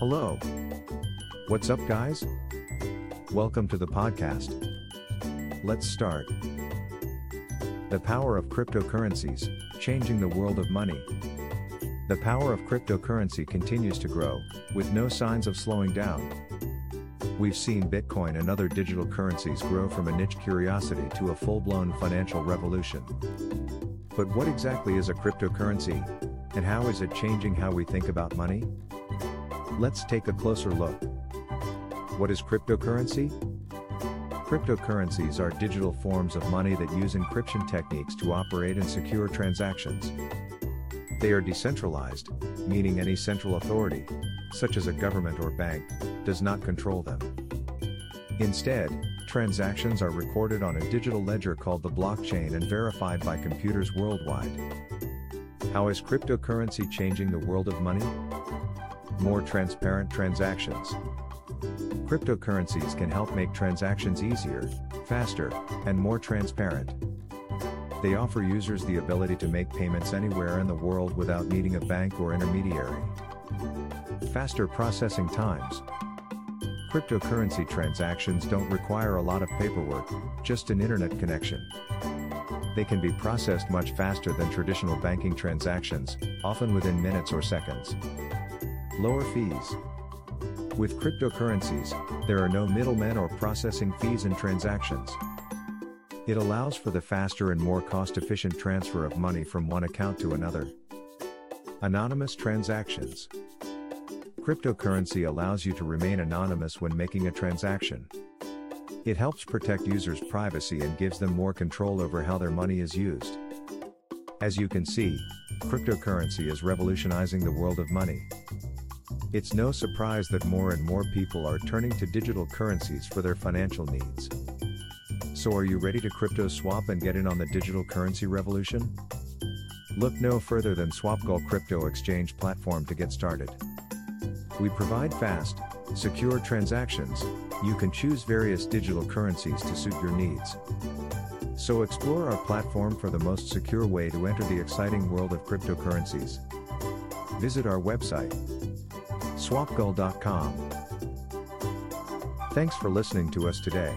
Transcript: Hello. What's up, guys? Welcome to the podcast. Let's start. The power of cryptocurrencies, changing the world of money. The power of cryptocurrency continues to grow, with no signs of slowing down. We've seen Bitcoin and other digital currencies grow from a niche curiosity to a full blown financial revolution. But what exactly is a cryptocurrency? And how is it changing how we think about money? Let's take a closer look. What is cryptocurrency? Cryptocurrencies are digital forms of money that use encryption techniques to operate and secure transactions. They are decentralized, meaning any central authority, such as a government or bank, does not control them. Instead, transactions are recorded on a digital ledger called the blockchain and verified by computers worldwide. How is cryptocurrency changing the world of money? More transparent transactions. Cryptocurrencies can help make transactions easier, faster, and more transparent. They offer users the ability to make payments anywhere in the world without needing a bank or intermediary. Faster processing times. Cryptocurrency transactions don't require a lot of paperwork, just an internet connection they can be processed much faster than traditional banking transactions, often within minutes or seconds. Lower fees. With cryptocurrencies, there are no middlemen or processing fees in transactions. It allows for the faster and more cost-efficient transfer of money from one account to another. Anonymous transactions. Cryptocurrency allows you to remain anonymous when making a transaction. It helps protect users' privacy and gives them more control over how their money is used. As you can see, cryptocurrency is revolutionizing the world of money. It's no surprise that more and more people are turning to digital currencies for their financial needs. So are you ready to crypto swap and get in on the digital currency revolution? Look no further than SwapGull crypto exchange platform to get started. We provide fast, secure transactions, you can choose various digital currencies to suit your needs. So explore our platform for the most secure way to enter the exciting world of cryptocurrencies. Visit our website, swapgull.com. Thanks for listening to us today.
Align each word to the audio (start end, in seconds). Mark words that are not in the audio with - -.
Hello. 0.00 0.38
What's 1.48 1.68
up, 1.68 1.78
guys? 1.86 2.24
Welcome 3.32 3.68
to 3.68 3.76
the 3.76 3.86
podcast. 3.86 4.56
Let's 5.62 5.86
start. 5.86 6.26
The 7.90 8.00
power 8.00 8.38
of 8.38 8.46
cryptocurrencies, 8.46 9.50
changing 9.78 10.18
the 10.18 10.28
world 10.28 10.58
of 10.58 10.70
money. 10.70 10.98
The 12.08 12.16
power 12.22 12.54
of 12.54 12.60
cryptocurrency 12.60 13.46
continues 13.46 13.98
to 13.98 14.08
grow, 14.08 14.40
with 14.74 14.90
no 14.90 15.06
signs 15.06 15.46
of 15.46 15.54
slowing 15.54 15.92
down. 15.92 16.32
We've 17.38 17.54
seen 17.54 17.82
Bitcoin 17.90 18.40
and 18.40 18.48
other 18.48 18.68
digital 18.68 19.04
currencies 19.04 19.60
grow 19.60 19.86
from 19.90 20.08
a 20.08 20.16
niche 20.16 20.38
curiosity 20.40 21.10
to 21.16 21.32
a 21.32 21.36
full 21.36 21.60
blown 21.60 21.92
financial 22.00 22.42
revolution. 22.42 23.04
But 24.16 24.34
what 24.34 24.48
exactly 24.48 24.96
is 24.96 25.10
a 25.10 25.14
cryptocurrency? 25.14 26.00
And 26.56 26.64
how 26.64 26.86
is 26.86 27.02
it 27.02 27.14
changing 27.14 27.54
how 27.54 27.70
we 27.70 27.84
think 27.84 28.08
about 28.08 28.34
money? 28.34 28.64
Let's 29.80 30.04
take 30.04 30.28
a 30.28 30.34
closer 30.34 30.70
look. 30.70 31.02
What 32.18 32.30
is 32.30 32.42
cryptocurrency? 32.42 33.30
Cryptocurrencies 34.44 35.40
are 35.40 35.48
digital 35.58 35.94
forms 35.94 36.36
of 36.36 36.46
money 36.50 36.74
that 36.74 36.92
use 36.98 37.14
encryption 37.14 37.66
techniques 37.66 38.14
to 38.16 38.34
operate 38.34 38.76
and 38.76 38.84
secure 38.84 39.26
transactions. 39.26 40.12
They 41.18 41.32
are 41.32 41.40
decentralized, 41.40 42.28
meaning 42.68 43.00
any 43.00 43.16
central 43.16 43.56
authority, 43.56 44.04
such 44.52 44.76
as 44.76 44.86
a 44.86 44.92
government 44.92 45.40
or 45.40 45.48
bank, 45.48 45.82
does 46.26 46.42
not 46.42 46.60
control 46.60 47.02
them. 47.02 47.18
Instead, 48.38 48.90
transactions 49.28 50.02
are 50.02 50.10
recorded 50.10 50.62
on 50.62 50.76
a 50.76 50.90
digital 50.90 51.24
ledger 51.24 51.56
called 51.56 51.82
the 51.82 51.88
blockchain 51.88 52.52
and 52.52 52.64
verified 52.64 53.24
by 53.24 53.38
computers 53.38 53.94
worldwide. 53.94 54.60
How 55.72 55.88
is 55.88 56.02
cryptocurrency 56.02 56.90
changing 56.90 57.30
the 57.30 57.38
world 57.38 57.66
of 57.66 57.80
money? 57.80 58.04
More 59.20 59.42
transparent 59.42 60.10
transactions. 60.10 60.94
Cryptocurrencies 62.06 62.96
can 62.96 63.10
help 63.10 63.34
make 63.34 63.52
transactions 63.52 64.22
easier, 64.22 64.68
faster, 65.06 65.52
and 65.86 65.98
more 65.98 66.18
transparent. 66.18 66.92
They 68.02 68.14
offer 68.14 68.42
users 68.42 68.84
the 68.84 68.96
ability 68.96 69.36
to 69.36 69.48
make 69.48 69.70
payments 69.70 70.12
anywhere 70.12 70.58
in 70.58 70.66
the 70.66 70.74
world 70.74 71.16
without 71.16 71.46
needing 71.46 71.76
a 71.76 71.80
bank 71.80 72.18
or 72.18 72.32
intermediary. 72.32 72.96
Faster 74.32 74.66
processing 74.66 75.28
times. 75.28 75.82
Cryptocurrency 76.90 77.68
transactions 77.68 78.46
don't 78.46 78.68
require 78.70 79.16
a 79.16 79.22
lot 79.22 79.42
of 79.42 79.48
paperwork, 79.58 80.08
just 80.42 80.70
an 80.70 80.80
internet 80.80 81.16
connection 81.18 81.68
they 82.74 82.84
can 82.84 83.00
be 83.00 83.12
processed 83.12 83.70
much 83.70 83.92
faster 83.92 84.32
than 84.32 84.50
traditional 84.50 84.96
banking 84.96 85.34
transactions, 85.34 86.16
often 86.44 86.74
within 86.74 87.02
minutes 87.02 87.32
or 87.32 87.42
seconds. 87.42 87.94
Lower 89.00 89.24
fees. 89.32 89.76
With 90.76 91.00
cryptocurrencies, 91.00 91.94
there 92.26 92.38
are 92.44 92.50
no 92.50 92.66
middlemen 92.66 93.16
or 93.16 93.30
processing 93.30 93.94
fees 93.94 94.26
in 94.26 94.36
transactions. 94.36 95.10
It 96.26 96.36
allows 96.36 96.76
for 96.76 96.90
the 96.90 97.00
faster 97.00 97.50
and 97.50 97.58
more 97.58 97.80
cost-efficient 97.80 98.58
transfer 98.58 99.06
of 99.06 99.16
money 99.16 99.42
from 99.42 99.70
one 99.70 99.84
account 99.84 100.18
to 100.18 100.34
another. 100.34 100.68
Anonymous 101.80 102.36
transactions. 102.36 103.26
Cryptocurrency 104.42 105.26
allows 105.26 105.64
you 105.64 105.72
to 105.72 105.84
remain 105.84 106.20
anonymous 106.20 106.82
when 106.82 106.94
making 106.94 107.26
a 107.26 107.32
transaction. 107.32 108.06
It 109.06 109.16
helps 109.16 109.44
protect 109.44 109.86
users' 109.86 110.20
privacy 110.20 110.82
and 110.82 110.98
gives 110.98 111.18
them 111.18 111.32
more 111.32 111.54
control 111.54 112.02
over 112.02 112.22
how 112.22 112.36
their 112.36 112.50
money 112.50 112.80
is 112.80 112.94
used. 112.94 113.38
As 114.42 114.58
you 114.58 114.68
can 114.68 114.84
see, 114.84 115.18
cryptocurrency 115.60 116.50
is 116.50 116.62
revolutionizing 116.62 117.42
the 117.42 117.52
world 117.52 117.78
of 117.78 117.90
money. 117.90 118.28
It's 119.32 119.54
no 119.54 119.70
surprise 119.70 120.26
that 120.28 120.44
more 120.46 120.72
and 120.72 120.82
more 120.82 121.04
people 121.14 121.46
are 121.46 121.60
turning 121.60 121.92
to 121.92 122.06
digital 122.06 122.46
currencies 122.46 123.06
for 123.06 123.22
their 123.22 123.36
financial 123.36 123.86
needs. 123.86 124.28
So 125.34 125.52
are 125.52 125.64
you 125.64 125.78
ready 125.78 126.00
to 126.00 126.10
crypto 126.10 126.48
swap 126.48 126.88
and 126.88 127.00
get 127.00 127.14
in 127.14 127.28
on 127.28 127.38
the 127.38 127.46
digital 127.46 127.84
currency 127.84 128.26
revolution? 128.26 128.92
Look 129.96 130.14
no 130.14 130.40
further 130.40 130.74
than 130.74 130.90
SwapGull 130.90 131.46
crypto 131.46 131.86
exchange 131.86 132.36
platform 132.38 132.84
to 132.86 132.94
get 132.96 133.12
started. 133.12 133.50
We 134.58 134.68
provide 134.70 135.14
fast, 135.14 135.58
secure 135.94 136.40
transactions, 136.40 137.24
you 137.64 137.76
can 137.76 137.92
choose 137.92 138.24
various 138.24 138.66
digital 138.66 139.04
currencies 139.04 139.60
to 139.62 139.76
suit 139.76 139.94
your 140.02 140.10
needs. 140.10 140.56
So 141.56 141.82
explore 141.82 142.28
our 142.30 142.44
platform 142.46 142.96
for 142.96 143.10
the 143.10 143.20
most 143.20 143.48
secure 143.48 143.86
way 143.86 144.10
to 144.10 144.26
enter 144.26 144.42
the 144.42 144.60
exciting 144.60 145.08
world 145.08 145.32
of 145.32 145.44
cryptocurrencies. 145.44 146.38
Visit 147.40 147.64
our 147.64 147.78
website, 147.78 148.34
swapgull.com. 149.40 150.70
Thanks 152.52 152.76
for 152.76 152.90
listening 152.90 153.30
to 153.30 153.48
us 153.48 153.60
today. 153.60 153.94